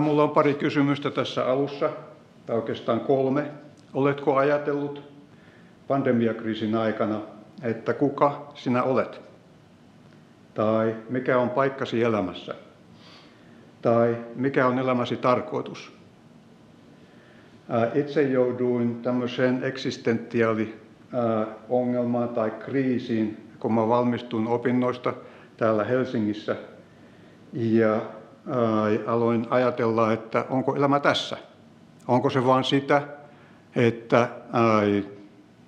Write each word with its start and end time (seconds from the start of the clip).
Mulla 0.00 0.22
on 0.22 0.30
pari 0.30 0.54
kysymystä 0.54 1.10
tässä 1.10 1.46
alussa, 1.46 1.90
tai 2.46 2.56
oikeastaan 2.56 3.00
kolme. 3.00 3.50
Oletko 3.94 4.36
ajatellut 4.36 5.02
pandemiakriisin 5.88 6.74
aikana, 6.74 7.20
että 7.62 7.92
kuka 7.94 8.52
sinä 8.54 8.82
olet? 8.82 9.20
Tai 10.54 10.96
mikä 11.08 11.38
on 11.38 11.50
paikkasi 11.50 12.02
elämässä? 12.02 12.54
Tai 13.82 14.16
mikä 14.36 14.66
on 14.66 14.78
elämäsi 14.78 15.16
tarkoitus? 15.16 15.92
Itse 17.94 18.22
jouduin 18.22 19.02
tämmöiseen 19.02 19.64
eksistentiaali 19.64 20.80
ongelmaan 21.68 22.28
tai 22.28 22.50
kriisiin, 22.50 23.48
kun 23.58 23.74
mä 23.74 23.88
valmistuin 23.88 24.46
opinnoista 24.46 25.14
täällä 25.56 25.84
Helsingissä. 25.84 26.56
Ja 27.52 28.00
aloin 29.06 29.46
ajatella, 29.50 30.12
että 30.12 30.44
onko 30.50 30.76
elämä 30.76 31.00
tässä? 31.00 31.36
Onko 32.08 32.30
se 32.30 32.46
vain 32.46 32.64
sitä, 32.64 33.02
että 33.76 34.28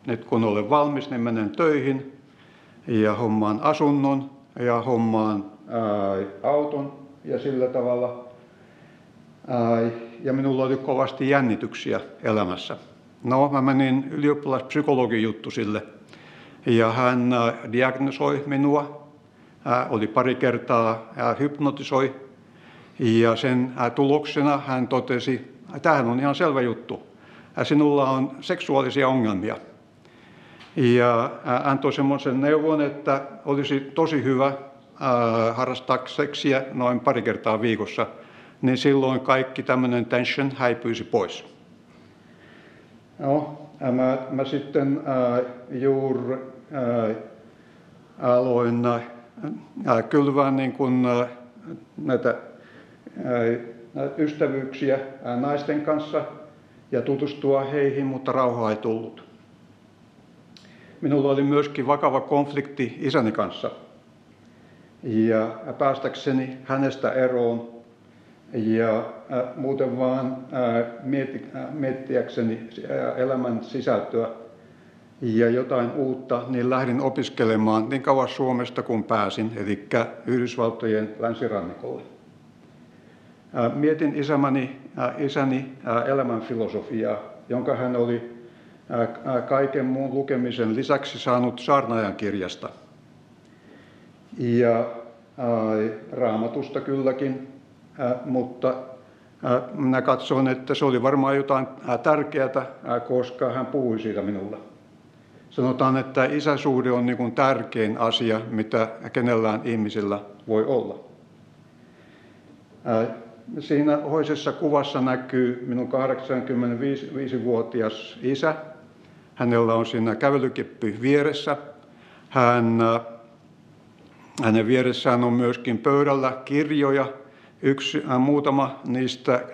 nyt 0.06 0.24
kun 0.24 0.44
olen 0.44 0.70
valmis, 0.70 1.10
niin 1.10 1.20
menen 1.20 1.50
töihin 1.50 2.12
ja 2.86 3.14
hommaan 3.14 3.60
asunnon 3.62 4.30
ja 4.58 4.80
hommaan 4.80 5.44
auton 6.42 6.92
ja 7.24 7.38
sillä 7.38 7.66
tavalla. 7.66 8.24
Ja 10.22 10.32
minulla 10.32 10.64
oli 10.64 10.76
kovasti 10.76 11.30
jännityksiä 11.30 12.00
elämässä. 12.22 12.76
No, 13.24 13.48
mä 13.48 13.62
menin 13.62 14.08
ylioppilaspsykologin 14.10 15.22
juttu 15.22 15.50
sille 15.50 15.82
ja 16.66 16.92
hän 16.92 17.30
diagnosoi 17.72 18.42
minua. 18.46 19.06
Oli 19.90 20.06
pari 20.06 20.34
kertaa 20.34 21.12
hypnotisoi 21.38 22.14
ja 22.98 23.36
sen 23.36 23.72
tuloksena 23.94 24.58
hän 24.66 24.88
totesi, 24.88 25.34
että 25.68 25.80
tämähän 25.80 26.06
on 26.06 26.20
ihan 26.20 26.34
selvä 26.34 26.60
juttu. 26.60 27.06
Sinulla 27.62 28.10
on 28.10 28.30
seksuaalisia 28.40 29.08
ongelmia. 29.08 29.56
Ja 30.76 31.30
antoi 31.64 31.92
semmoisen 31.92 32.40
neuvon, 32.40 32.80
että 32.80 33.22
olisi 33.44 33.80
tosi 33.80 34.24
hyvä 34.24 34.52
harrastaa 35.52 35.98
seksiä 36.06 36.64
noin 36.72 37.00
pari 37.00 37.22
kertaa 37.22 37.60
viikossa, 37.60 38.06
niin 38.62 38.78
silloin 38.78 39.20
kaikki 39.20 39.62
tämmöinen 39.62 40.06
tension 40.06 40.50
häipyisi 40.56 41.04
pois. 41.04 41.54
No, 43.18 43.58
mä, 43.92 44.18
mä 44.30 44.44
sitten 44.44 45.00
äh, 45.08 45.44
juuri 45.70 46.34
äh, 46.34 47.16
aloin 48.18 48.84
äh, 48.86 49.02
kylvää 50.08 50.50
niin 50.50 50.72
kuin, 50.72 51.06
äh, 51.06 51.28
näitä 51.96 52.30
äh, 52.30 52.36
ystävyyksiä 54.18 54.98
naisten 55.40 55.80
kanssa 55.80 56.24
ja 56.92 57.02
tutustua 57.02 57.64
heihin, 57.64 58.06
mutta 58.06 58.32
rauhaa 58.32 58.70
ei 58.70 58.76
tullut. 58.76 59.24
Minulla 61.00 61.30
oli 61.30 61.42
myöskin 61.42 61.86
vakava 61.86 62.20
konflikti 62.20 62.98
isäni 63.00 63.32
kanssa. 63.32 63.70
Ja 65.02 65.58
päästäkseni 65.78 66.58
hänestä 66.64 67.12
eroon 67.12 67.68
ja 68.52 69.04
muuten 69.56 69.98
vaan 69.98 70.36
mietti, 71.02 71.46
miettiäkseni 71.72 72.68
elämän 73.16 73.64
sisältöä 73.64 74.28
ja 75.20 75.50
jotain 75.50 75.90
uutta, 75.92 76.42
niin 76.48 76.70
lähdin 76.70 77.00
opiskelemaan 77.00 77.88
niin 77.88 78.02
kauan 78.02 78.28
Suomesta 78.28 78.82
kuin 78.82 79.04
pääsin, 79.04 79.52
eli 79.56 79.88
Yhdysvaltojen 80.26 81.14
länsirannikolle. 81.18 82.02
Mietin 83.74 84.16
isämäni, 84.16 84.80
äh, 84.98 85.22
isäni 85.22 85.72
äh, 85.86 86.08
elämän 86.08 86.40
filosofiaa, 86.40 87.18
jonka 87.48 87.74
hän 87.74 87.96
oli 87.96 88.34
kaiken 89.48 89.84
muun 89.84 90.14
lukemisen 90.14 90.76
lisäksi 90.76 91.18
saanut 91.18 91.58
saarnaajan 91.58 92.14
kirjasta. 92.14 92.68
Ja 94.38 94.86
raamatusta 96.12 96.80
kylläkin, 96.80 97.48
mutta 98.24 98.74
minä 99.74 100.02
katsoin, 100.02 100.48
että 100.48 100.74
se 100.74 100.84
oli 100.84 101.02
varmaan 101.02 101.36
jotain 101.36 101.66
tärkeää, 102.02 102.66
koska 103.08 103.52
hän 103.52 103.66
puhui 103.66 104.00
siitä 104.00 104.22
minulle. 104.22 104.56
Sanotaan, 105.50 105.96
että 105.96 106.24
isäsuhde 106.24 106.92
on 106.92 107.06
niin 107.06 107.16
kuin 107.16 107.32
tärkein 107.32 107.98
asia, 107.98 108.40
mitä 108.50 108.88
kenellään 109.12 109.60
ihmisellä 109.64 110.20
voi 110.48 110.64
olla. 110.64 110.98
Siinä 113.58 113.96
hoisessa 113.96 114.52
kuvassa 114.52 115.00
näkyy 115.00 115.64
minun 115.66 115.88
85-vuotias 115.88 118.18
isä. 118.22 118.54
Hänellä 119.34 119.74
on 119.74 119.86
siinä 119.86 120.14
kävelykeppi 120.14 120.96
vieressä. 121.00 121.56
Hän, 122.28 122.78
hänen 124.42 124.66
vieressään 124.66 125.24
on 125.24 125.32
myöskin 125.32 125.78
pöydällä 125.78 126.32
kirjoja, 126.44 127.12
yksi, 127.62 128.02
äh, 128.10 128.20
muutama 128.20 128.80
niistä 128.86 129.44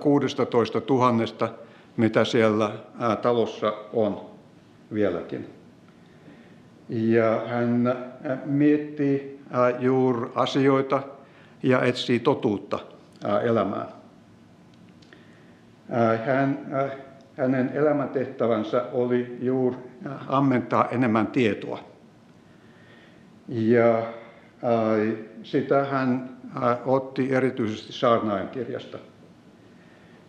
16 0.00 0.78
äh, 0.78 0.84
tuhannesta, 0.84 1.48
mitä 1.96 2.24
siellä 2.24 2.64
äh, 2.64 3.18
talossa 3.18 3.74
on 3.92 4.20
vieläkin. 4.94 5.46
Ja 6.88 7.42
hän 7.46 7.96
miettii 8.44 9.40
juuri 9.78 10.30
asioita 10.34 11.02
ja 11.62 11.82
etsii 11.82 12.20
totuutta 12.20 12.91
elämään. 13.42 13.88
Hän, 16.26 16.58
hänen 17.36 17.70
elämäntehtävänsä 17.74 18.84
oli 18.92 19.38
juuri 19.40 19.76
ammentaa 20.28 20.88
enemmän 20.88 21.26
tietoa. 21.26 21.78
Ja 23.48 24.02
sitä 25.42 25.84
hän 25.84 26.30
otti 26.86 27.34
erityisesti 27.34 27.92
saarnaajan 27.92 28.48
kirjasta. 28.48 28.98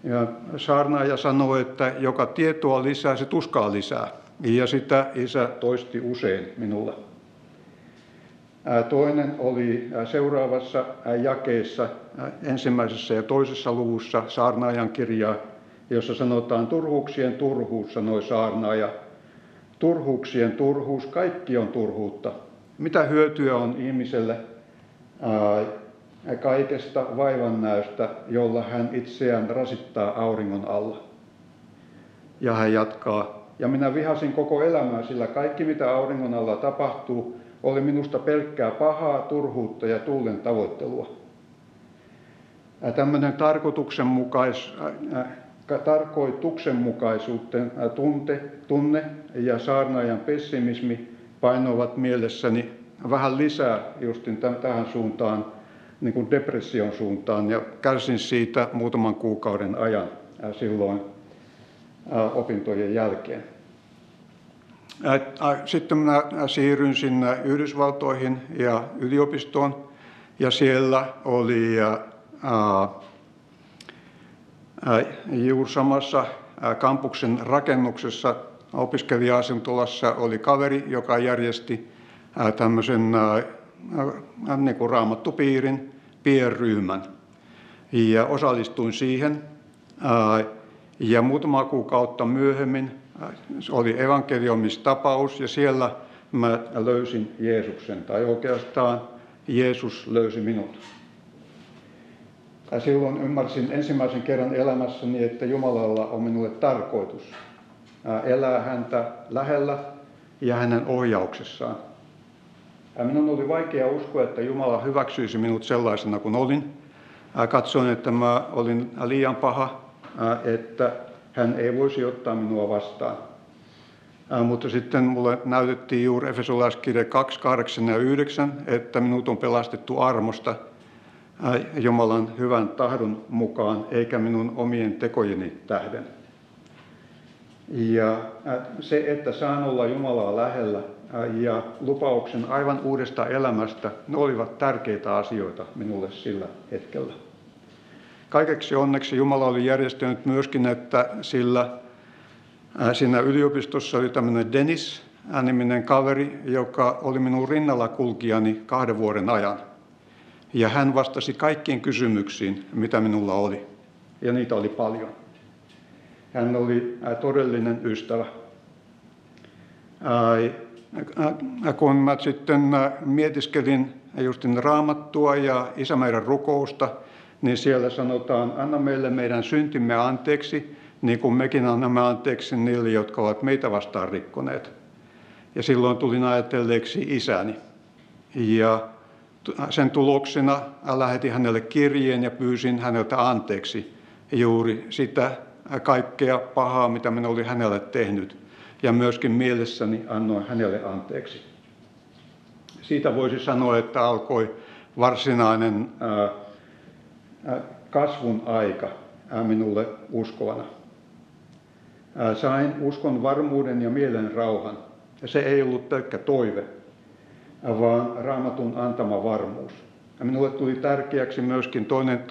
Ja 0.03 0.27
saarnaaja 0.57 1.17
sanoi, 1.17 1.61
että 1.61 1.93
joka 1.99 2.25
tietoa 2.25 2.83
lisää, 2.83 3.15
se 3.15 3.25
tuskaa 3.25 3.71
lisää. 3.71 4.11
Ja 4.41 4.67
sitä 4.67 5.11
isä 5.15 5.45
toisti 5.45 6.01
usein 6.01 6.53
minulle. 6.57 6.93
Toinen 8.89 9.35
oli 9.39 9.89
seuraavassa 10.11 10.85
jakeessa, 11.21 11.89
ensimmäisessä 12.43 13.13
ja 13.13 13.23
toisessa 13.23 13.73
luvussa 13.73 14.23
saarnaajan 14.27 14.89
kirjaa, 14.89 15.35
jossa 15.89 16.15
sanotaan 16.15 16.67
turhuuksien 16.67 17.33
turhuus, 17.33 17.93
sanoi 17.93 18.21
saarnaaja. 18.23 18.89
Turhuuksien 19.79 20.51
turhuus, 20.51 21.05
kaikki 21.05 21.57
on 21.57 21.67
turhuutta. 21.67 22.31
Mitä 22.77 23.03
hyötyä 23.03 23.55
on 23.55 23.75
ihmiselle 23.77 24.37
kaikesta 26.41 27.05
vaivannäöstä, 27.17 28.09
jolla 28.29 28.61
hän 28.61 28.89
itseään 28.93 29.49
rasittaa 29.49 30.21
auringon 30.21 30.67
alla. 30.67 31.03
Ja 32.41 32.53
hän 32.53 32.73
jatkaa, 32.73 33.42
ja 33.59 33.67
minä 33.67 33.93
vihasin 33.93 34.33
koko 34.33 34.63
elämää, 34.63 35.03
sillä 35.03 35.27
kaikki 35.27 35.63
mitä 35.63 35.91
auringon 35.91 36.33
alla 36.33 36.55
tapahtuu, 36.55 37.37
oli 37.63 37.81
minusta 37.81 38.19
pelkkää 38.19 38.71
pahaa, 38.71 39.21
turhuutta 39.21 39.87
ja 39.87 39.99
tuulen 39.99 40.37
tavoittelua. 40.37 41.09
Tämmöinen 42.95 43.33
tarkoituksenmukais, 43.33 44.73
tarkoituksenmukaisuuden 45.83 47.71
tunte, 47.95 48.41
tunne 48.67 49.03
ja 49.35 49.59
saarnaajan 49.59 50.19
pessimismi 50.19 51.09
painoivat 51.41 51.97
mielessäni 51.97 52.71
vähän 53.09 53.37
lisää 53.37 53.79
justin 53.99 54.37
tähän 54.37 54.85
suuntaan 54.85 55.45
niin 56.01 56.13
kuin 56.13 56.31
depression 56.31 56.91
suuntaan 56.91 57.49
ja 57.49 57.61
kärsin 57.81 58.19
siitä 58.19 58.67
muutaman 58.73 59.15
kuukauden 59.15 59.75
ajan 59.75 60.07
silloin 60.59 61.12
opintojen 62.33 62.93
jälkeen. 62.93 63.43
Sitten 65.65 65.97
minä 65.97 66.23
siirryin 66.47 66.95
sinne 66.95 67.37
Yhdysvaltoihin 67.43 68.41
ja 68.57 68.83
yliopistoon 68.99 69.89
ja 70.39 70.51
siellä 70.51 71.13
oli 71.25 71.75
juuri 75.31 75.69
samassa 75.69 76.25
kampuksen 76.79 77.39
rakennuksessa 77.43 78.35
opiskelija-asentolassa 78.73 80.13
oli 80.15 80.39
kaveri, 80.39 80.83
joka 80.87 81.17
järjesti 81.17 81.91
tämmöisen 82.55 83.11
niin 84.57 84.75
kuin 84.75 84.89
raamattupiirin 84.89 85.91
pienryhmän. 86.23 87.03
Ja 87.91 88.25
osallistuin 88.25 88.93
siihen. 88.93 89.43
Ja 90.99 91.21
muutama 91.21 91.65
kuukautta 91.65 92.25
myöhemmin 92.25 92.91
oli 93.71 94.01
evankeliumistapaus 94.01 95.39
ja 95.39 95.47
siellä 95.47 95.95
mä 96.31 96.59
löysin 96.73 97.35
Jeesuksen, 97.39 98.03
tai 98.03 98.25
oikeastaan 98.25 99.01
Jeesus 99.47 100.07
löysi 100.07 100.41
minut. 100.41 100.79
silloin 102.79 103.17
ymmärsin 103.17 103.71
ensimmäisen 103.71 104.21
kerran 104.21 104.55
elämässäni, 104.55 105.23
että 105.23 105.45
Jumalalla 105.45 106.05
on 106.05 106.21
minulle 106.21 106.49
tarkoitus 106.49 107.23
elää 108.23 108.61
häntä 108.61 109.11
lähellä 109.29 109.77
ja 110.41 110.55
hänen 110.55 110.85
ohjauksessaan. 110.85 111.75
Minun 113.03 113.29
oli 113.29 113.47
vaikea 113.47 113.87
uskoa, 113.87 114.23
että 114.23 114.41
Jumala 114.41 114.81
hyväksyisi 114.81 115.37
minut 115.37 115.63
sellaisena 115.63 116.19
kuin 116.19 116.35
olin. 116.35 116.73
Katsoin, 117.49 117.89
että 117.89 118.11
mä 118.11 118.43
olin 118.51 118.91
liian 119.05 119.35
paha, 119.35 119.82
että 120.43 120.91
hän 121.33 121.55
ei 121.59 121.77
voisi 121.77 122.05
ottaa 122.05 122.35
minua 122.35 122.69
vastaan. 122.69 123.17
Mutta 124.43 124.69
sitten 124.69 125.03
mulle 125.03 125.37
näytettiin 125.45 126.03
juuri 126.03 126.29
Efesolaiskirja 126.29 127.05
2, 127.05 127.39
8 127.39 127.87
ja 127.87 127.97
9, 127.97 128.53
että 128.67 128.99
minut 128.99 129.29
on 129.29 129.37
pelastettu 129.37 129.99
armosta 129.99 130.55
Jumalan 131.75 132.37
hyvän 132.37 132.69
tahdon 132.69 133.25
mukaan, 133.29 133.85
eikä 133.91 134.19
minun 134.19 134.53
omien 134.55 134.93
tekojeni 134.93 135.57
tähden. 135.67 136.07
Ja 137.67 138.17
se, 138.79 139.11
että 139.11 139.31
saan 139.31 139.63
olla 139.63 139.85
Jumalaa 139.85 140.35
lähellä 140.35 140.79
ja 141.33 141.63
lupauksen 141.81 142.45
aivan 142.49 142.79
uudesta 142.83 143.27
elämästä, 143.27 143.91
ne 144.07 144.17
olivat 144.17 144.57
tärkeitä 144.57 145.15
asioita 145.15 145.65
minulle 145.75 146.11
sillä 146.11 146.45
hetkellä. 146.71 147.13
Kaikeksi 148.33 148.75
onneksi 148.75 149.15
Jumala 149.15 149.45
oli 149.45 149.65
järjestänyt 149.65 150.25
myöskin, 150.25 150.65
että 150.65 151.09
sillä 151.21 151.77
siinä 152.93 153.19
yliopistossa 153.19 153.97
oli 153.97 154.09
tämmöinen 154.09 154.51
Dennis, 154.51 155.01
niminen 155.41 155.83
kaveri, 155.83 156.39
joka 156.45 156.99
oli 157.01 157.19
minun 157.19 157.49
rinnalla 157.49 157.87
kulkijani 157.87 158.61
kahden 158.65 158.97
vuoden 158.97 159.29
ajan. 159.29 159.59
Ja 160.53 160.69
hän 160.69 160.95
vastasi 160.95 161.33
kaikkiin 161.33 161.81
kysymyksiin, 161.81 162.65
mitä 162.73 163.01
minulla 163.01 163.33
oli. 163.33 163.65
Ja 164.21 164.33
niitä 164.33 164.55
oli 164.55 164.69
paljon. 164.69 165.09
Hän 166.33 166.55
oli 166.55 166.99
todellinen 167.21 167.81
ystävä. 167.83 168.25
Kun 171.77 171.95
mä 171.95 172.17
sitten 172.19 172.61
mietiskelin 173.05 173.93
justin 174.17 174.63
raamattua 174.63 175.35
ja 175.35 175.71
isämeidän 175.77 176.23
rukousta, 176.23 176.89
niin 177.43 177.57
siellä 177.57 177.89
sanotaan, 177.89 178.53
anna 178.57 178.79
meille 178.79 179.09
meidän 179.09 179.43
syntimme 179.43 179.95
anteeksi, 179.95 180.77
niin 181.01 181.19
kuin 181.19 181.33
mekin 181.33 181.65
annamme 181.65 182.01
anteeksi 182.01 182.57
niille, 182.57 182.89
jotka 182.89 183.21
ovat 183.21 183.43
meitä 183.43 183.71
vastaan 183.71 184.09
rikkoneet. 184.09 184.71
Ja 185.55 185.63
silloin 185.63 185.97
tulin 185.97 186.23
ajatelleeksi 186.23 187.05
isäni. 187.09 187.55
Ja 188.35 188.87
sen 189.69 189.89
tuloksena 189.89 190.61
lähetin 190.97 191.31
hänelle 191.31 191.61
kirjeen 191.61 192.23
ja 192.23 192.31
pyysin 192.31 192.79
häneltä 192.79 193.29
anteeksi 193.29 193.93
juuri 194.31 194.87
sitä 194.89 195.31
kaikkea 195.83 196.37
pahaa, 196.37 196.89
mitä 196.89 197.11
minä 197.11 197.27
olin 197.27 197.45
hänelle 197.45 197.79
tehnyt. 197.79 198.37
Ja 198.83 198.91
myöskin 198.91 199.31
mielessäni 199.31 200.01
annoin 200.07 200.47
hänelle 200.47 200.83
anteeksi. 200.83 201.41
Siitä 202.81 203.15
voisi 203.15 203.39
sanoa, 203.39 203.77
että 203.77 204.01
alkoi 204.01 204.55
varsinainen 204.97 205.89
kasvun 207.89 208.43
aika 208.45 208.87
minulle 209.43 209.85
uskovana. 210.11 210.63
Sain 212.35 212.73
uskon 212.81 213.23
varmuuden 213.23 213.81
ja 213.81 213.89
mielen 213.89 214.31
rauhan. 214.31 214.77
Se 215.25 215.39
ei 215.39 215.61
ollut 215.61 215.89
pelkkä 215.89 216.17
toive, 216.17 216.63
vaan 217.63 218.25
raamatun 218.25 218.77
antama 218.77 219.23
varmuus. 219.23 219.73
Minulle 220.23 220.49
tuli 220.49 220.75
tärkeäksi 220.75 221.41
myöskin 221.41 221.85
toinen, 221.85 222.23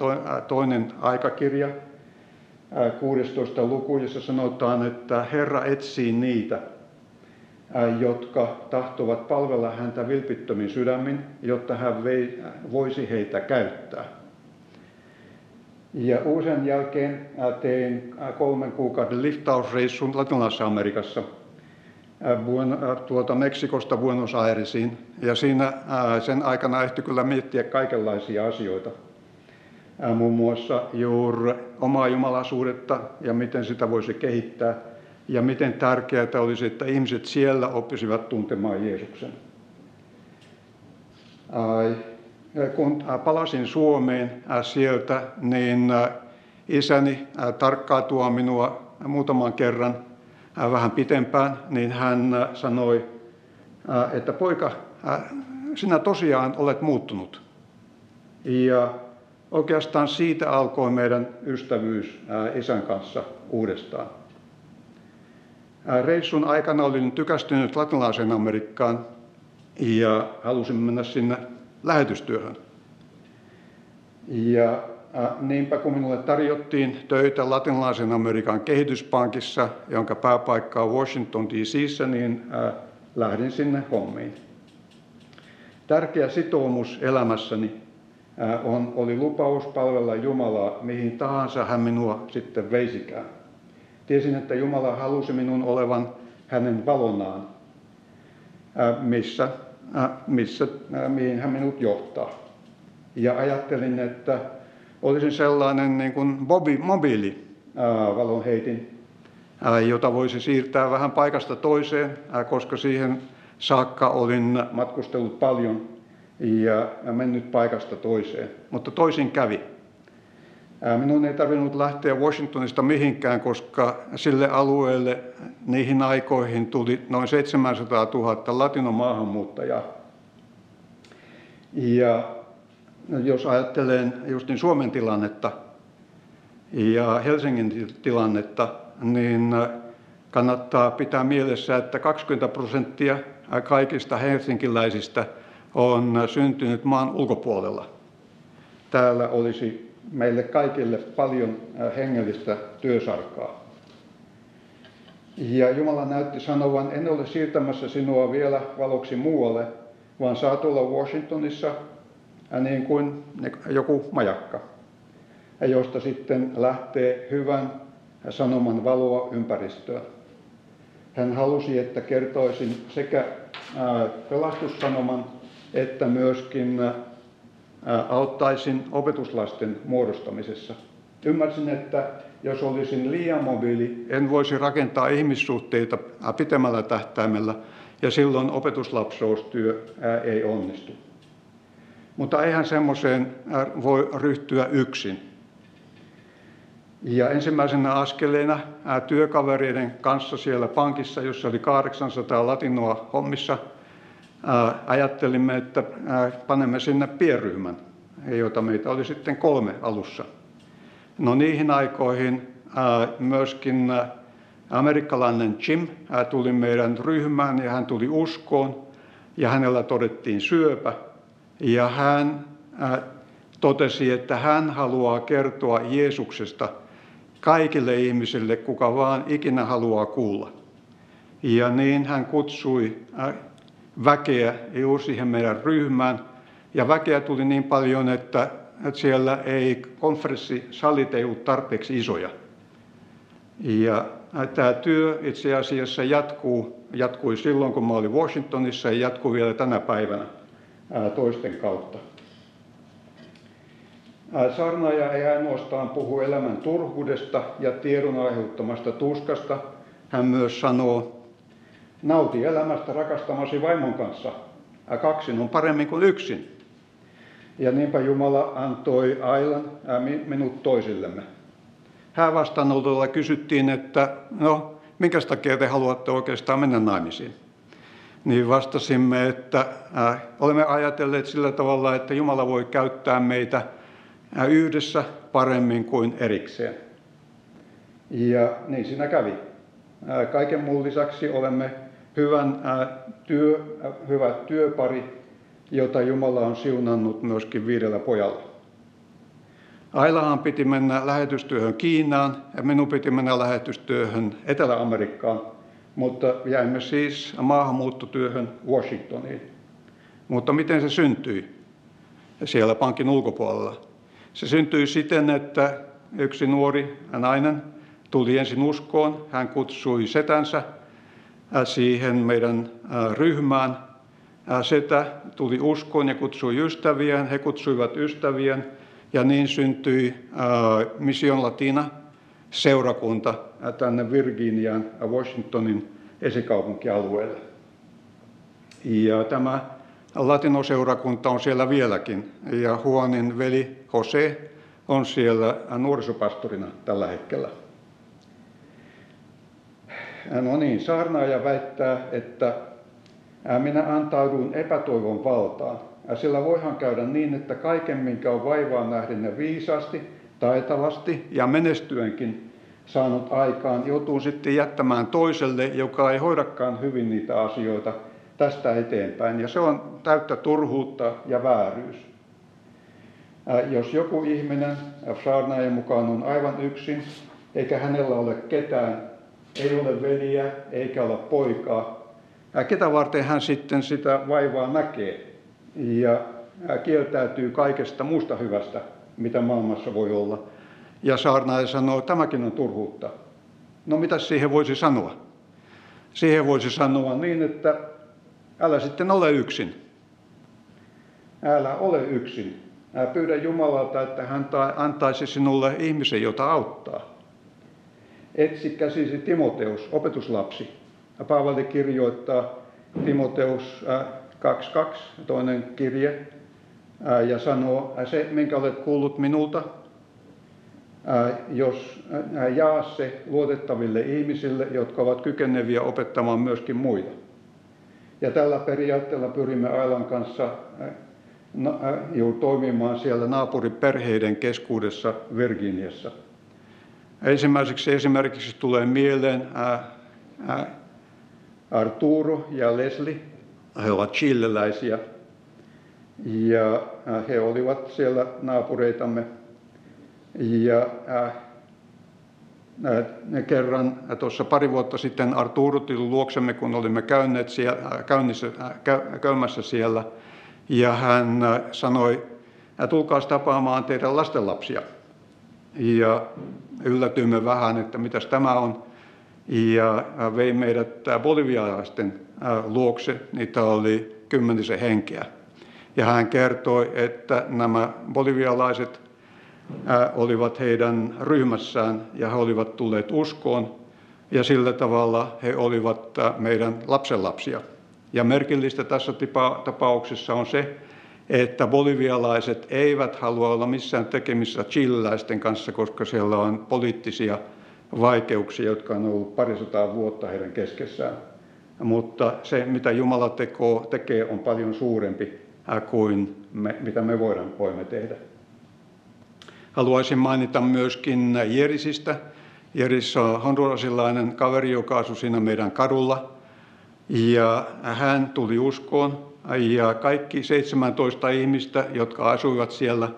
toinen 0.47 0.91
aikakirja, 1.01 1.69
16 2.99 3.65
luku, 3.65 3.97
jossa 3.97 4.21
sanotaan, 4.21 4.87
että 4.87 5.23
Herra 5.23 5.65
etsii 5.65 6.11
niitä, 6.11 6.59
jotka 7.99 8.57
tahtovat 8.69 9.27
palvella 9.27 9.71
häntä 9.71 10.07
vilpittömin 10.07 10.69
sydämin, 10.69 11.19
jotta 11.41 11.75
hän 11.75 12.03
voisi 12.71 13.09
heitä 13.09 13.39
käyttää. 13.39 14.05
Ja 15.93 16.17
uuden 16.25 16.65
jälkeen 16.65 17.29
tein 17.61 18.15
kolmen 18.37 18.71
kuukauden 18.71 19.21
liftausreissun 19.21 20.17
Latinalaisessa 20.17 20.65
Amerikassa 20.65 21.23
tuolta 23.07 23.35
Meksikosta 23.35 23.97
Buenos 23.97 24.35
Airesiin. 24.35 24.97
Ja 25.21 25.35
siinä 25.35 25.73
sen 26.25 26.43
aikana 26.43 26.83
ehti 26.83 27.01
kyllä 27.01 27.23
miettiä 27.23 27.63
kaikenlaisia 27.63 28.47
asioita. 28.47 28.89
Muun 30.15 30.33
muassa 30.33 30.83
juuri 30.93 31.53
omaa 31.81 32.07
jumalaisuudetta 32.07 32.99
ja 33.21 33.33
miten 33.33 33.65
sitä 33.65 33.91
voisi 33.91 34.13
kehittää. 34.13 34.75
Ja 35.27 35.41
miten 35.41 35.73
tärkeää 35.73 36.27
olisi, 36.39 36.65
että 36.65 36.85
ihmiset 36.85 37.25
siellä 37.25 37.67
oppisivat 37.67 38.29
tuntemaan 38.29 38.87
Jeesuksen 38.87 39.33
kun 42.75 43.03
palasin 43.23 43.67
Suomeen 43.67 44.43
sieltä, 44.61 45.21
niin 45.41 45.93
isäni 46.69 47.27
tarkkaa 47.59 48.01
tuo 48.01 48.29
minua 48.29 48.93
muutaman 49.07 49.53
kerran 49.53 49.95
vähän 50.71 50.91
pitempään, 50.91 51.57
niin 51.69 51.91
hän 51.91 52.31
sanoi, 52.53 53.05
että 54.13 54.33
poika, 54.33 54.71
sinä 55.75 55.99
tosiaan 55.99 56.53
olet 56.57 56.81
muuttunut. 56.81 57.41
Ja 58.45 58.93
oikeastaan 59.51 60.07
siitä 60.07 60.51
alkoi 60.51 60.91
meidän 60.91 61.27
ystävyys 61.45 62.21
isän 62.55 62.81
kanssa 62.81 63.23
uudestaan. 63.49 64.07
Reissun 66.03 66.47
aikana 66.47 66.83
olin 66.83 67.11
tykästynyt 67.11 67.75
latinalaiseen 67.75 68.31
Amerikkaan 68.31 69.05
ja 69.79 70.29
halusin 70.43 70.75
mennä 70.75 71.03
sinne 71.03 71.37
lähetystyöhön. 71.83 72.57
Ja 74.27 74.83
niinpä 75.39 75.77
kun 75.77 75.93
minulle 75.93 76.17
tarjottiin 76.17 76.97
töitä 77.07 77.49
Latinalaisen 77.49 78.11
Amerikan 78.11 78.61
kehityspankissa, 78.61 79.69
jonka 79.87 80.15
pääpaikka 80.15 80.83
on 80.83 80.91
Washington 80.93 81.49
DCissä, 81.49 82.07
niin 82.07 82.43
äh, 82.53 82.73
lähdin 83.15 83.51
sinne 83.51 83.83
hommiin. 83.91 84.35
Tärkeä 85.87 86.29
sitoumus 86.29 86.99
elämässäni 87.01 87.83
on, 88.63 88.93
oli 88.95 89.17
lupaus 89.17 89.67
palvella 89.67 90.15
Jumalaa 90.15 90.77
mihin 90.81 91.17
tahansa 91.17 91.65
hän 91.65 91.79
minua 91.79 92.25
sitten 92.27 92.71
veisikään. 92.71 93.25
Tiesin, 94.05 94.35
että 94.35 94.55
Jumala 94.55 94.95
halusi 94.95 95.33
minun 95.33 95.63
olevan 95.63 96.09
hänen 96.47 96.85
valonaan, 96.85 97.47
missä 99.01 99.49
missä, 100.27 100.67
mihin 101.07 101.39
hän 101.39 101.49
minut 101.49 101.81
johtaa. 101.81 102.29
Ja 103.15 103.37
ajattelin, 103.37 103.99
että 103.99 104.39
olisin 105.01 105.31
sellainen 105.31 105.97
niin 105.97 106.13
kuin 106.13 106.37
bobi, 106.47 106.77
mobiili 106.77 107.47
valonheitin, 108.15 108.99
jota 109.87 110.13
voisi 110.13 110.39
siirtää 110.39 110.91
vähän 110.91 111.11
paikasta 111.11 111.55
toiseen, 111.55 112.17
koska 112.49 112.77
siihen 112.77 113.21
saakka 113.59 114.09
olin 114.09 114.59
matkustellut 114.71 115.39
paljon 115.39 115.81
ja 116.39 116.89
mennyt 117.13 117.51
paikasta 117.51 117.95
toiseen. 117.95 118.49
Mutta 118.71 118.91
toisin 118.91 119.31
kävi. 119.31 119.72
Minun 120.97 121.25
ei 121.25 121.33
tarvinnut 121.33 121.75
lähteä 121.75 122.15
Washingtonista 122.15 122.81
mihinkään, 122.81 123.41
koska 123.41 123.99
sille 124.15 124.49
alueelle 124.49 125.19
niihin 125.65 126.01
aikoihin 126.01 126.67
tuli 126.67 127.01
noin 127.09 127.27
700 127.27 128.07
000 128.13 128.43
latinomaahanmuuttajaa. 128.47 129.83
Ja 131.73 132.23
jos 133.23 133.45
ajattelen 133.45 134.13
justin 134.27 134.57
Suomen 134.57 134.91
tilannetta 134.91 135.51
ja 136.71 137.19
Helsingin 137.19 137.87
tilannetta, 138.01 138.75
niin 139.01 139.55
kannattaa 140.31 140.91
pitää 140.91 141.23
mielessä, 141.23 141.75
että 141.75 141.99
20 141.99 142.47
prosenttia 142.47 143.17
kaikista 143.63 144.17
helsinkiläisistä 144.17 145.25
on 145.73 146.23
syntynyt 146.27 146.83
maan 146.83 147.15
ulkopuolella. 147.15 147.89
Täällä 148.91 149.29
olisi 149.29 149.92
meille 150.11 150.43
kaikille 150.43 150.97
paljon 150.97 151.57
hengellistä 151.97 152.57
työsarkaa. 152.81 153.63
Ja 155.37 155.69
Jumala 155.69 156.05
näytti 156.05 156.39
sanovan, 156.39 156.91
en 156.91 157.11
ole 157.11 157.27
siirtämässä 157.27 157.89
sinua 157.89 158.31
vielä 158.31 158.61
valoksi 158.77 159.15
muualle, 159.15 159.67
vaan 160.19 160.35
saat 160.35 160.65
olla 160.65 160.81
Washingtonissa 160.81 161.71
niin 162.59 162.85
kuin 162.85 163.23
joku 163.69 164.09
majakka, 164.11 164.59
josta 165.61 165.99
sitten 165.99 166.51
lähtee 166.55 167.27
hyvän 167.31 167.71
sanoman 168.29 168.83
valoa 168.83 169.29
ympäristöön. 169.31 170.01
Hän 171.13 171.33
halusi, 171.33 171.79
että 171.79 172.01
kertoisin 172.01 172.85
sekä 172.89 173.25
pelastussanoman 174.29 175.25
että 175.73 176.07
myöskin 176.07 176.79
auttaisin 178.09 178.83
opetuslasten 178.91 179.77
muodostamisessa. 179.85 180.73
Ymmärsin, 181.25 181.69
että 181.69 182.09
jos 182.43 182.63
olisin 182.63 183.11
liian 183.11 183.43
mobiili, 183.43 184.05
en 184.09 184.29
voisi 184.29 184.57
rakentaa 184.57 185.07
ihmissuhteita 185.07 185.97
pitemmällä 186.37 186.83
tähtäimellä 186.83 187.55
ja 188.01 188.11
silloin 188.11 188.51
opetuslapsoustyö 188.51 189.85
ei 190.23 190.43
onnistu. 190.43 190.91
Mutta 192.17 192.43
eihän 192.43 192.65
semmoiseen 192.65 193.35
voi 193.83 194.09
ryhtyä 194.15 194.65
yksin. 194.65 195.19
Ja 197.03 197.29
ensimmäisenä 197.29 197.93
askeleena 197.93 198.59
työkavereiden 199.07 199.93
kanssa 200.01 200.37
siellä 200.37 200.67
pankissa, 200.67 201.21
jossa 201.21 201.47
oli 201.47 201.59
800 201.59 202.47
latinoa 202.47 203.09
hommissa, 203.13 203.57
ajattelimme, 204.87 205.57
että 205.57 205.83
panemme 206.47 206.79
sinne 206.79 207.07
pienryhmän, 207.07 207.77
jota 208.27 208.61
meitä 208.61 208.89
oli 208.89 209.05
sitten 209.05 209.37
kolme 209.37 209.75
alussa. 209.81 210.25
No 211.17 211.35
niihin 211.35 211.71
aikoihin 211.71 212.47
myöskin 213.19 213.91
amerikkalainen 214.69 215.57
Jim 215.67 215.87
tuli 216.29 216.51
meidän 216.51 216.97
ryhmään 216.97 217.63
ja 217.63 217.71
hän 217.71 217.85
tuli 217.85 218.07
uskoon 218.07 218.75
ja 219.37 219.49
hänellä 219.49 219.83
todettiin 219.83 220.41
syöpä. 220.41 220.93
Ja 221.59 221.87
hän 221.89 222.45
totesi, 223.61 224.11
että 224.11 224.37
hän 224.37 224.69
haluaa 224.69 225.19
kertoa 225.19 225.79
Jeesuksesta 225.79 226.69
kaikille 227.39 227.95
ihmisille, 227.95 228.55
kuka 228.55 228.95
vaan 228.95 229.23
ikinä 229.27 229.65
haluaa 229.65 230.05
kuulla. 230.05 230.51
Ja 231.43 231.69
niin 231.69 232.05
hän 232.05 232.25
kutsui 232.25 232.97
väkeä 234.05 234.53
juuri 234.73 235.03
siihen 235.03 235.27
meidän 235.27 235.61
ryhmään. 235.63 236.19
Ja 236.73 236.87
väkeä 236.87 237.21
tuli 237.21 237.45
niin 237.45 237.63
paljon, 237.63 238.09
että, 238.09 238.49
että 238.85 238.99
siellä 238.99 239.39
ei 239.45 239.81
konferenssisalit 239.99 241.13
ei 241.13 241.23
ollut 241.23 241.43
tarpeeksi 241.43 241.97
isoja. 241.97 242.29
Ja 243.59 244.05
tämä 244.53 244.73
työ 244.73 245.19
itse 245.21 245.55
asiassa 245.55 246.03
jatkuu, 246.03 246.87
jatkui 246.93 247.37
silloin, 247.37 247.73
kun 247.73 247.87
mä 247.87 247.93
olin 247.93 248.13
Washingtonissa 248.13 248.91
ja 248.91 248.97
jatkuu 248.97 249.33
vielä 249.33 249.53
tänä 249.53 249.79
päivänä 249.79 250.25
toisten 251.15 251.53
kautta. 251.53 251.97
Sarnaaja 254.57 255.11
ei 255.11 255.27
ainoastaan 255.27 255.89
puhu 255.89 256.19
elämän 256.19 256.57
turhuudesta 256.57 257.43
ja 257.59 257.71
tiedon 257.71 258.19
aiheuttamasta 258.27 258.91
tuskasta. 258.91 259.57
Hän 260.09 260.25
myös 260.25 260.61
sanoo, 260.61 261.22
nauti 262.03 262.45
elämästä 262.45 262.93
rakastamasi 262.93 263.61
vaimon 263.61 263.93
kanssa. 263.93 264.31
Kaksin 265.01 265.39
on 265.39 265.49
paremmin 265.49 265.87
kuin 265.87 266.03
yksin. 266.03 266.57
Ja 267.59 267.71
niinpä 267.71 267.99
Jumala 267.99 268.51
antoi 268.55 269.21
Ailan 269.21 269.71
minut 270.25 270.63
toisillemme. 270.63 271.23
Hän 272.13 272.33
vastaanotolla 272.33 273.07
kysyttiin, 273.07 273.69
että 273.69 274.15
no, 274.39 274.75
minkä 274.99 275.21
takia 275.21 275.57
te 275.57 275.67
haluatte 275.67 276.11
oikeastaan 276.11 276.59
mennä 276.59 276.79
naimisiin? 276.79 277.33
Niin 278.25 278.49
vastasimme, 278.49 279.27
että 279.27 279.65
äh, 279.97 280.21
olemme 280.39 280.63
ajatelleet 280.63 281.25
sillä 281.25 281.51
tavalla, 281.51 281.95
että 281.95 282.13
Jumala 282.13 282.47
voi 282.47 282.65
käyttää 282.65 283.19
meitä 283.19 283.61
äh, 284.37 284.49
yhdessä 284.49 285.03
paremmin 285.31 285.85
kuin 285.85 286.15
erikseen. 286.19 286.75
Ja 288.09 288.49
niin 288.67 288.85
siinä 288.85 289.07
kävi. 289.07 289.33
Äh, 290.09 290.31
kaiken 290.31 290.63
muun 290.63 290.83
lisäksi 290.83 291.29
olemme 291.29 291.82
hyvän 292.17 292.61
äh, 292.65 292.87
työ, 293.27 293.59
äh, 293.85 293.91
hyvä 294.07 294.29
työpari, 294.47 295.23
jota 295.71 296.01
Jumala 296.01 296.39
on 296.39 296.55
siunannut 296.55 297.23
myöskin 297.23 297.67
viidellä 297.67 297.99
pojalla. 297.99 298.41
Ailahan 299.93 300.39
piti 300.39 300.65
mennä 300.65 301.05
lähetystyöhön 301.05 301.73
Kiinaan 301.73 302.43
ja 302.57 302.63
minun 302.63 302.87
piti 302.87 303.11
mennä 303.11 303.39
lähetystyöhön 303.39 304.35
Etelä-Amerikkaan, 304.45 305.41
mutta 305.95 306.27
jäimme 306.45 306.81
siis 306.81 307.33
maahanmuuttotyöhön 307.41 308.49
Washingtoniin. 308.67 309.41
Mutta 310.27 310.53
miten 310.53 310.81
se 310.81 310.89
syntyi 310.89 311.55
siellä 312.45 312.75
pankin 312.75 313.09
ulkopuolella? 313.09 313.81
Se 314.33 314.47
syntyi 314.47 314.87
siten, 314.87 315.29
että 315.29 315.81
yksi 316.17 316.47
nuori 316.47 316.97
nainen 317.11 317.63
tuli 318.11 318.37
ensin 318.37 318.63
uskoon. 318.63 319.25
Hän 319.31 319.47
kutsui 319.47 320.07
setänsä 320.07 320.63
siihen 321.63 322.15
meidän 322.15 322.69
ryhmään. 323.11 323.77
Setä 324.61 325.05
tuli 325.35 325.59
uskoon 325.61 326.07
ja 326.07 326.15
kutsui 326.15 326.57
ystäviään, 326.65 327.27
he 327.27 327.39
kutsuivat 327.39 327.97
ystäviään 327.97 328.65
ja 329.13 329.23
niin 329.23 329.47
syntyi 329.47 330.13
Mission 330.99 331.43
Latina 331.43 331.89
seurakunta 332.51 333.33
tänne 333.77 334.11
Virginian 334.11 334.85
Washingtonin 335.07 335.91
esikaupunkialueelle. 336.21 337.37
Ja 338.83 339.23
tämä 339.23 339.65
latinoseurakunta 340.15 341.29
on 341.29 341.39
siellä 341.39 341.69
vieläkin 341.69 342.31
ja 342.51 342.79
Juanin 342.85 343.37
veli 343.37 343.77
Jose 343.93 344.51
on 344.87 345.05
siellä 345.05 345.57
nuorisopastorina 345.77 346.67
tällä 346.85 347.07
hetkellä. 347.07 347.49
No 350.31 350.57
niin, 350.57 350.79
saarnaaja 350.79 351.43
väittää, 351.43 351.97
että 352.11 352.53
minä 353.59 353.95
antaudun 353.95 354.53
epätoivon 354.53 355.23
valtaan. 355.23 355.79
Sillä 356.15 356.43
voihan 356.43 356.75
käydä 356.75 357.03
niin, 357.03 357.33
että 357.33 357.55
kaiken, 357.55 357.97
minkä 357.97 358.31
on 358.31 358.45
vaivaa 358.45 358.89
nähden 358.89 359.23
ja 359.23 359.37
viisaasti, 359.37 360.01
taitavasti 360.39 361.27
ja 361.31 361.47
menestyenkin 361.47 362.51
saanut 362.85 363.27
aikaan, 363.33 363.87
joutuu 363.87 364.19
sitten 364.19 364.55
jättämään 364.55 365.07
toiselle, 365.07 365.65
joka 365.65 366.11
ei 366.11 366.17
hoidakaan 366.17 366.81
hyvin 366.81 367.09
niitä 367.09 367.41
asioita 367.41 367.93
tästä 368.37 368.75
eteenpäin. 368.75 369.39
Ja 369.39 369.47
se 369.47 369.59
on 369.59 369.99
täyttä 370.03 370.35
turhuutta 370.35 371.11
ja 371.25 371.43
vääryys. 371.43 371.95
Jos 373.69 373.93
joku 373.93 374.23
ihminen 374.23 374.77
saarnaajan 375.23 375.73
mukaan 375.73 376.09
on 376.09 376.23
aivan 376.23 376.61
yksin, 376.61 377.03
eikä 377.55 377.79
hänellä 377.79 378.15
ole 378.15 378.35
ketään, 378.35 379.12
ei 379.55 379.79
ole 379.79 380.01
veliä 380.01 380.51
eikä 380.71 381.03
ole 381.03 381.17
poikaa. 381.17 382.03
Ketä 382.67 382.91
varten 382.91 383.23
hän 383.23 383.41
sitten 383.41 383.83
sitä 383.83 384.19
vaivaa 384.27 384.73
näkee 384.73 385.35
ja 385.75 386.21
kieltäytyy 386.83 387.49
kaikesta 387.49 388.03
muusta 388.03 388.35
hyvästä, 388.35 388.81
mitä 389.17 389.41
maailmassa 389.41 389.93
voi 389.93 390.11
olla. 390.11 390.43
Ja 391.03 391.17
saarnaaja 391.17 391.67
sanoo, 391.67 391.99
että 391.99 392.07
tämäkin 392.07 392.43
on 392.43 392.51
turhuutta. 392.51 393.09
No 393.85 393.97
mitä 393.97 394.19
siihen 394.19 394.51
voisi 394.51 394.75
sanoa? 394.75 395.15
Siihen 396.13 396.47
voisi 396.47 396.69
sanoa 396.69 397.15
niin, 397.15 397.41
että 397.41 397.75
älä 398.59 398.79
sitten 398.79 399.11
ole 399.11 399.31
yksin. 399.31 399.91
Älä 401.43 401.75
ole 401.75 402.03
yksin. 402.03 402.63
Pyydä 403.13 403.35
Jumalalta, 403.35 404.01
että 404.01 404.23
hän 404.23 404.49
antaisi 404.75 405.27
sinulle 405.27 405.75
ihmisen, 405.79 406.21
jota 406.21 406.51
auttaa 406.51 407.12
etsi 408.35 408.69
käsisi 408.69 409.17
Timoteus, 409.17 409.89
opetuslapsi. 409.91 410.69
Paavali 411.27 411.63
kirjoittaa 411.63 412.59
Timoteus 413.05 413.85
2.2, 414.79 414.97
toinen 415.27 415.63
kirje, 415.75 416.27
ja 417.27 417.39
sanoo, 417.39 417.95
se 418.05 418.27
minkä 418.31 418.57
olet 418.57 418.79
kuullut 418.79 419.17
minulta, 419.17 419.63
jos 421.49 422.03
jaa 422.55 422.83
se 422.83 423.21
luotettaville 423.27 424.01
ihmisille, 424.01 424.67
jotka 424.71 425.01
ovat 425.01 425.21
kykeneviä 425.21 425.81
opettamaan 425.81 426.39
myöskin 426.39 426.75
muita. 426.75 427.11
Ja 428.21 428.31
tällä 428.31 428.59
periaatteella 428.59 429.27
pyrimme 429.27 429.69
Ailan 429.69 430.05
kanssa 430.05 430.49
toimimaan 432.39 432.99
siellä 432.99 433.27
naapuriperheiden 433.27 434.35
keskuudessa 434.35 435.13
Virginiassa. 435.37 436.11
Ensimmäiseksi 437.23 437.93
esimerkiksi 437.93 438.55
tulee 438.59 438.85
mieleen 438.85 439.47
Arturo 441.71 442.47
ja 442.51 442.77
Leslie. 442.77 443.21
He 443.83 443.91
ovat 443.91 444.11
chilleläisiä 444.11 444.99
ja 446.25 446.83
he 447.27 447.39
olivat 447.39 447.91
siellä 447.91 448.25
naapureitamme. 448.41 449.23
Ja 450.39 450.85
kerran 453.47 453.99
tuossa 454.19 454.43
pari 454.43 454.71
vuotta 454.71 454.97
sitten 454.97 455.33
Arturo 455.33 455.79
tuli 455.79 455.97
luoksemme, 455.97 456.53
kun 456.53 456.75
olimme 456.75 457.01
käyneet 457.01 457.49
siellä, 457.49 458.03
käynnissä, 458.05 458.47
käymässä 459.21 459.61
siellä. 459.61 460.03
Ja 460.69 460.93
hän 460.93 461.41
sanoi, 461.71 462.23
tulkaa 462.89 463.21
tapaamaan 463.21 463.83
teidän 463.83 464.15
lastenlapsia. 464.15 464.81
Ja 465.75 466.25
yllätyimme 466.83 467.45
vähän, 467.45 467.77
että 467.77 467.97
mitäs 467.97 468.25
tämä 468.25 468.53
on. 468.53 468.83
Ja 469.47 470.05
vei 470.35 470.53
meidät 470.53 470.87
bolivialaisten 471.23 472.19
luokse, 472.67 473.21
niitä 473.33 473.63
oli 473.63 474.23
kymmenisen 474.29 474.79
henkeä. 474.79 475.25
Ja 475.95 476.05
hän 476.05 476.27
kertoi, 476.27 476.91
että 476.93 477.45
nämä 477.49 477.89
bolivialaiset 478.13 479.01
olivat 480.15 480.59
heidän 480.59 481.15
ryhmässään 481.21 482.01
ja 482.13 482.29
he 482.29 482.35
olivat 482.35 482.75
tulleet 482.75 483.11
uskoon 483.11 483.75
ja 484.31 484.43
sillä 484.43 484.73
tavalla 484.73 485.37
he 485.43 485.55
olivat 485.55 486.17
meidän 486.37 486.75
lapsenlapsia. 486.87 487.61
Ja 488.13 488.23
merkillistä 488.23 488.83
tässä 488.83 489.13
tapauksessa 489.63 490.33
on 490.33 490.45
se, 490.45 490.77
että 491.29 491.67
bolivialaiset 491.67 492.67
eivät 492.69 493.15
halua 493.15 493.49
olla 493.49 493.67
missään 493.67 494.05
tekemissä 494.05 494.63
chililäisten 494.63 495.39
kanssa, 495.39 495.71
koska 495.71 496.05
siellä 496.05 496.37
on 496.37 496.65
poliittisia 496.69 497.39
vaikeuksia, 497.99 498.65
jotka 498.65 498.95
on 498.95 499.05
ollut 499.05 499.35
parisataa 499.35 499.95
vuotta 499.95 500.27
heidän 500.27 500.51
keskessään. 500.51 501.17
Mutta 501.79 502.33
se, 502.43 502.65
mitä 502.65 502.91
Jumala 502.91 503.29
tekoo, 503.29 503.87
tekee, 503.89 504.31
on 504.31 504.39
paljon 504.39 504.73
suurempi 504.73 505.33
kuin 505.89 506.45
me, 506.53 506.75
mitä 506.79 507.01
me 507.01 507.19
voidaan, 507.19 507.59
voimme 507.59 507.85
tehdä. 507.85 508.15
Haluaisin 509.71 510.17
mainita 510.17 510.61
myöskin 510.61 511.39
Jerisistä. 511.47 512.15
Jeris 512.73 513.17
on 513.17 513.41
hondurasilainen 513.41 514.35
kaveri, 514.35 514.71
joka 514.71 514.97
asui 514.97 515.15
siinä 515.15 515.39
meidän 515.39 515.71
kadulla. 515.71 516.31
Ja 517.09 517.67
hän 517.81 518.29
tuli 518.29 518.59
uskoon 518.59 519.32
ja 519.57 519.93
kaikki 519.93 520.43
17 520.43 521.29
ihmistä, 521.29 521.85
jotka 521.93 522.31
asuivat 522.31 522.71
siellä, 522.71 523.09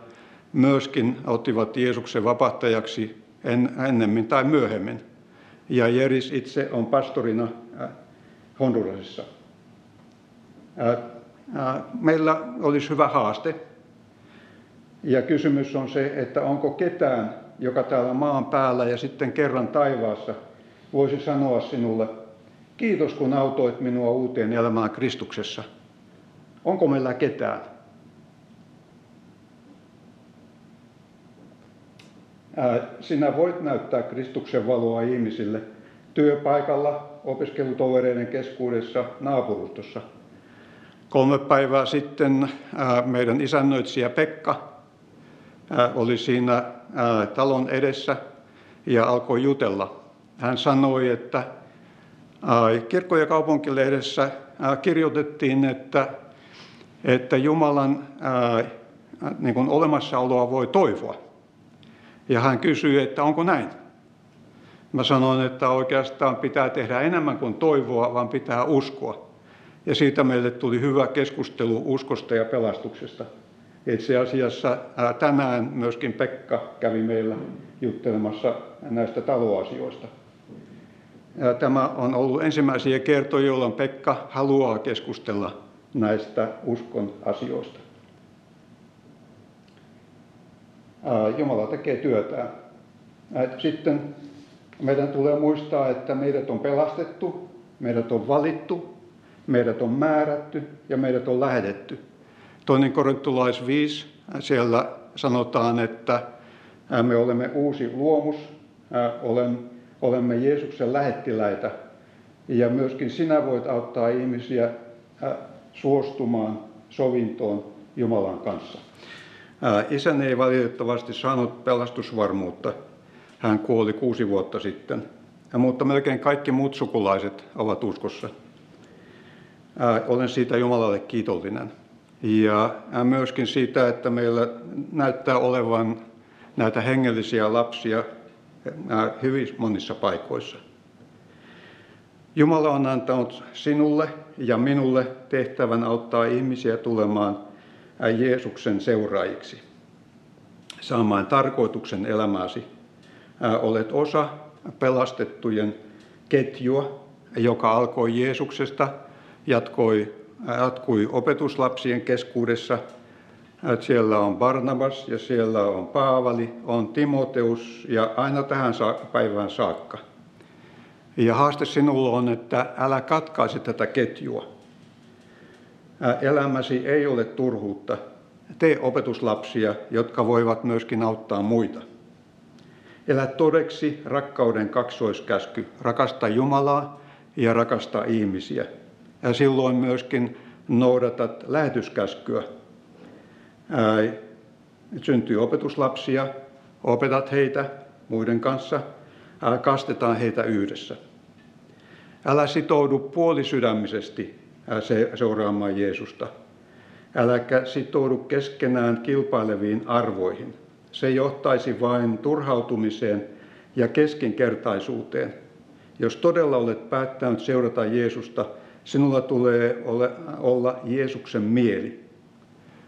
myöskin 0.54 1.18
ottivat 1.28 1.78
Jeesuksen 1.78 2.24
vapahtajaksi 2.24 3.24
ennemmin 3.88 4.28
tai 4.28 4.44
myöhemmin. 4.44 5.02
Ja 5.70 5.88
Jeris 5.88 6.32
itse 6.32 6.70
on 6.72 6.86
pastorina 6.86 7.48
äh, 7.82 7.90
Hondurasissa. 8.60 9.24
Äh, 10.80 10.90
äh, 11.58 11.82
meillä 12.02 12.42
olisi 12.62 12.90
hyvä 12.90 13.08
haaste. 13.08 13.56
Ja 15.04 15.22
kysymys 15.22 15.76
on 15.76 15.90
se, 15.90 16.06
että 16.16 16.42
onko 16.42 16.72
ketään, 16.72 17.36
joka 17.60 17.84
täällä 17.84 18.14
maan 18.14 18.46
päällä 18.46 18.86
ja 18.86 18.98
sitten 18.98 19.32
kerran 19.32 19.68
taivaassa 19.68 20.34
voisi 20.94 21.20
sanoa 21.20 21.62
sinulle, 21.62 22.08
kiitos 22.78 23.14
kun 23.14 23.34
autoit 23.34 23.82
minua 23.82 24.12
uuteen 24.12 24.54
elämään 24.54 24.90
Kristuksessa– 24.90 25.64
Onko 26.66 26.88
meillä 26.88 27.14
ketään? 27.14 27.62
Sinä 33.02 33.38
voit 33.38 33.62
näyttää 33.62 34.04
Kristuksen 34.04 34.68
valoa 34.68 35.02
ihmisille 35.02 35.62
työpaikalla, 36.14 37.10
opiskelutovereiden 37.24 38.28
keskuudessa, 38.28 39.06
naapurustossa. 39.20 40.02
Kolme 41.10 41.40
päivää 41.40 41.86
sitten 41.86 42.50
meidän 43.06 43.42
isännöitsijä 43.42 44.10
Pekka 44.10 44.74
oli 45.96 46.18
siinä 46.18 46.64
talon 47.36 47.70
edessä 47.70 48.18
ja 48.86 49.06
alkoi 49.06 49.44
jutella. 49.44 50.04
Hän 50.38 50.58
sanoi, 50.58 51.10
että 51.10 51.44
kirkko- 52.90 53.18
ja 53.18 53.26
kaupunkilehdessä 53.26 54.32
kirjoitettiin, 54.82 55.66
että 55.66 56.08
että 57.06 57.38
Jumalan 57.38 58.08
ää, 58.22 58.64
niin 59.40 59.54
kuin 59.54 59.70
olemassaoloa 59.70 60.52
voi 60.52 60.68
toivoa. 60.68 61.16
Ja 62.30 62.40
hän 62.40 62.60
kysyi, 62.60 63.00
että 63.00 63.24
onko 63.24 63.44
näin. 63.44 63.70
Mä 64.94 65.04
sanoin, 65.04 65.46
että 65.46 65.70
oikeastaan 65.70 66.36
pitää 66.36 66.70
tehdä 66.70 67.02
enemmän 67.02 67.38
kuin 67.38 67.54
toivoa, 67.54 68.14
vaan 68.14 68.30
pitää 68.30 68.64
uskoa. 68.64 69.26
Ja 69.86 69.96
siitä 69.96 70.24
meille 70.24 70.52
tuli 70.52 70.82
hyvä 70.82 71.08
keskustelu 71.08 71.82
uskosta 71.86 72.36
ja 72.36 72.46
pelastuksesta. 72.46 73.26
Itse 73.88 74.18
asiassa 74.18 74.78
tänään 75.20 75.70
myöskin 75.74 76.14
Pekka 76.14 76.64
kävi 76.80 77.04
meillä 77.04 77.36
juttelemassa 77.82 78.56
näistä 78.82 79.22
taloasioista. 79.22 80.08
Tämä 81.60 81.88
on 81.88 82.16
ollut 82.16 82.44
ensimmäisiä 82.44 83.00
kertoja, 83.00 83.46
jolloin 83.46 83.74
Pekka 83.74 84.28
haluaa 84.30 84.80
keskustella 84.80 85.65
näistä 85.96 86.48
uskon 86.64 87.14
asioista. 87.26 87.80
Jumala 91.38 91.68
tekee 91.68 91.96
työtään. 91.96 92.50
Sitten 93.58 94.16
meidän 94.82 95.08
tulee 95.08 95.40
muistaa, 95.40 95.90
että 95.90 96.16
meidät 96.16 96.50
on 96.50 96.60
pelastettu, 96.60 97.50
meidät 97.80 98.12
on 98.12 98.28
valittu, 98.28 98.94
meidät 99.48 99.82
on 99.82 99.90
määrätty 99.90 100.64
ja 100.90 100.98
meidät 100.98 101.28
on 101.28 101.40
lähetetty. 101.40 102.00
Toinen 102.66 102.92
korintolais 102.92 103.68
5, 103.68 104.06
siellä 104.40 104.92
sanotaan, 105.16 105.80
että 105.80 106.22
me 107.04 107.16
olemme 107.16 107.50
uusi 107.54 107.92
luomus, 107.94 108.36
olemme 110.02 110.36
Jeesuksen 110.36 110.94
lähettiläitä 110.94 111.72
ja 112.48 112.70
myöskin 112.70 113.10
sinä 113.10 113.46
voit 113.46 113.68
auttaa 113.68 114.10
ihmisiä 114.10 114.70
suostumaan 115.76 116.60
sovintoon 116.90 117.64
Jumalan 117.96 118.40
kanssa. 118.40 118.80
Isäni 119.90 120.26
ei 120.26 120.38
valitettavasti 120.38 121.14
saanut 121.14 121.64
pelastusvarmuutta. 121.64 122.74
Hän 123.40 123.60
kuoli 123.60 123.94
kuusi 123.94 124.30
vuotta 124.30 124.60
sitten. 124.60 125.04
Mutta 125.58 125.86
melkein 125.86 126.20
kaikki 126.20 126.52
muut 126.52 126.76
sukulaiset 126.76 127.44
ovat 127.56 127.84
uskossa. 127.84 128.30
Olen 130.08 130.30
siitä 130.30 130.58
Jumalalle 130.58 131.00
kiitollinen. 131.00 131.72
Ja 132.24 132.76
myöskin 133.04 133.48
siitä, 133.48 133.88
että 133.88 134.10
meillä 134.10 134.48
näyttää 134.92 135.38
olevan 135.38 135.98
näitä 136.58 136.82
hengellisiä 136.82 137.54
lapsia 137.54 138.04
hyvin 139.22 139.56
monissa 139.58 139.96
paikoissa. 139.96 140.58
Jumala 142.38 142.70
on 142.70 142.86
antanut 142.86 143.44
sinulle 143.54 144.10
ja 144.38 144.58
minulle 144.58 145.08
tehtävän 145.30 145.84
auttaa 145.84 146.26
ihmisiä 146.26 146.78
tulemaan 146.78 147.40
Jeesuksen 148.18 148.82
seuraajiksi, 148.82 149.60
saamaan 150.82 151.26
tarkoituksen 151.26 152.06
elämääsi. 152.06 152.64
Olet 153.62 153.92
osa 153.92 154.30
pelastettujen 154.80 155.76
ketjua, 156.30 157.06
joka 157.38 157.72
alkoi 157.72 158.22
Jeesuksesta, 158.22 158.88
jatkoi, 159.48 160.14
jatkui 160.48 161.10
opetuslapsien 161.12 162.02
keskuudessa. 162.02 162.80
Siellä 163.80 164.20
on 164.20 164.38
Barnabas 164.38 165.08
ja 165.08 165.20
siellä 165.20 165.64
on 165.64 165.88
Paavali, 165.88 166.54
on 166.64 166.88
Timoteus 166.88 167.88
ja 167.90 168.10
aina 168.18 168.44
tähän 168.44 168.74
päivään 169.12 169.50
saakka– 169.50 169.98
ja 171.18 171.36
haaste 171.36 171.66
sinulla 171.66 172.18
on, 172.18 172.30
että 172.30 172.74
älä 172.78 173.02
katkaise 173.02 173.60
tätä 173.60 173.88
ketjua. 173.88 174.48
Elämäsi 176.22 176.88
ei 176.88 177.08
ole 177.08 177.24
turhuutta. 177.24 177.98
Tee 178.60 178.80
opetuslapsia, 178.80 179.76
jotka 179.92 180.28
voivat 180.28 180.64
myöskin 180.64 181.04
auttaa 181.04 181.42
muita. 181.42 181.80
Elä 183.08 183.28
todeksi 183.28 184.02
rakkauden 184.06 184.70
kaksoiskäsky. 184.70 185.68
Rakasta 185.82 186.28
Jumalaa 186.28 187.02
ja 187.36 187.54
rakasta 187.54 188.04
ihmisiä. 188.04 188.66
Ja 189.24 189.34
silloin 189.34 189.76
myöskin 189.76 190.38
noudatat 190.68 191.46
lähetyskäskyä. 191.48 192.44
Syntyy 195.02 195.44
opetuslapsia, 195.44 196.28
opetat 196.84 197.32
heitä 197.32 197.66
muiden 198.10 198.40
kanssa– 198.40 198.82
kastetaan 199.62 200.18
heitä 200.18 200.44
yhdessä. 200.44 200.96
Älä 202.26 202.48
sitoudu 202.48 203.00
puolisydämisesti 203.00 204.40
seuraamaan 205.16 205.78
Jeesusta. 205.78 206.28
Äläkä 207.16 207.66
sitoudu 207.66 208.18
keskenään 208.18 209.02
kilpaileviin 209.02 209.82
arvoihin. 209.86 210.54
Se 210.92 211.10
johtaisi 211.10 211.80
vain 211.82 212.18
turhautumiseen 212.18 213.26
ja 213.76 213.88
keskinkertaisuuteen. 213.88 215.34
Jos 216.00 216.16
todella 216.16 216.58
olet 216.58 216.90
päättänyt 216.90 217.40
seurata 217.40 217.86
Jeesusta, 217.86 218.46
sinulla 218.84 219.22
tulee 219.22 219.84
olla 220.40 220.80
Jeesuksen 220.84 221.42
mieli. 221.42 222.06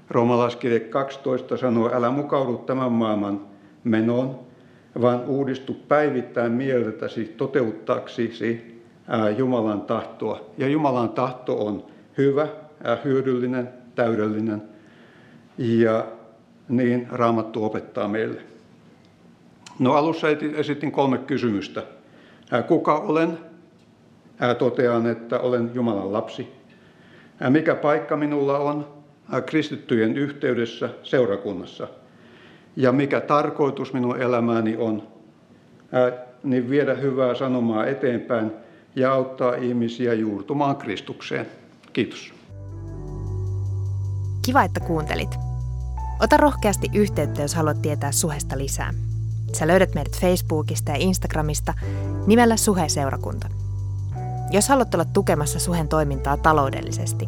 Roomalaiskirje 0.09 0.79
12 0.79 1.57
sanoo, 1.57 1.91
älä 1.93 2.09
mukaudu 2.09 2.57
tämän 2.57 2.91
maailman 2.91 3.47
menoon, 3.83 4.46
vaan 5.01 5.25
uudistu 5.25 5.73
päivittäin 5.87 6.51
mieltäsi 6.51 7.33
toteuttaaksisi 7.37 8.77
Jumalan 9.37 9.81
tahtoa. 9.81 10.41
Ja 10.57 10.67
Jumalan 10.67 11.09
tahto 11.09 11.65
on 11.65 11.85
hyvä, 12.17 12.47
hyödyllinen, 13.03 13.69
täydellinen 13.95 14.61
ja 15.57 16.05
niin 16.69 17.07
Raamattu 17.11 17.65
opettaa 17.65 18.07
meille. 18.07 18.41
No 19.79 19.93
alussa 19.93 20.27
esitin 20.55 20.91
kolme 20.91 21.17
kysymystä. 21.17 21.83
Kuka 22.67 22.99
olen? 22.99 23.37
Totean, 24.57 25.07
että 25.07 25.39
olen 25.39 25.71
Jumalan 25.73 26.13
lapsi. 26.13 26.47
Mikä 27.49 27.75
paikka 27.75 28.17
minulla 28.17 28.57
on? 28.57 28.97
kristittyjen 29.45 30.17
yhteydessä 30.17 30.89
seurakunnassa. 31.03 31.87
Ja 32.77 32.91
mikä 32.91 33.21
tarkoitus 33.21 33.93
minun 33.93 34.21
elämääni 34.21 34.77
on, 34.77 35.07
niin 36.43 36.69
viedä 36.69 36.93
hyvää 36.93 37.35
sanomaa 37.35 37.85
eteenpäin 37.85 38.51
ja 38.95 39.13
auttaa 39.13 39.55
ihmisiä 39.55 40.13
juurtumaan 40.13 40.75
Kristukseen. 40.75 41.47
Kiitos. 41.93 42.33
Kiva, 44.45 44.63
että 44.63 44.79
kuuntelit. 44.79 45.35
Ota 46.23 46.37
rohkeasti 46.37 46.87
yhteyttä, 46.93 47.41
jos 47.41 47.55
haluat 47.55 47.81
tietää 47.81 48.11
Suhesta 48.11 48.57
lisää. 48.57 48.93
Sä 49.53 49.67
löydät 49.67 49.95
meidät 49.95 50.19
Facebookista 50.19 50.91
ja 50.91 50.97
Instagramista 50.97 51.73
nimellä 52.27 52.57
Suhe-seurakunta. 52.57 53.47
Jos 54.51 54.69
haluat 54.69 54.93
olla 54.93 55.05
tukemassa 55.05 55.59
Suhen 55.59 55.87
toimintaa 55.87 56.37
taloudellisesti, 56.37 57.27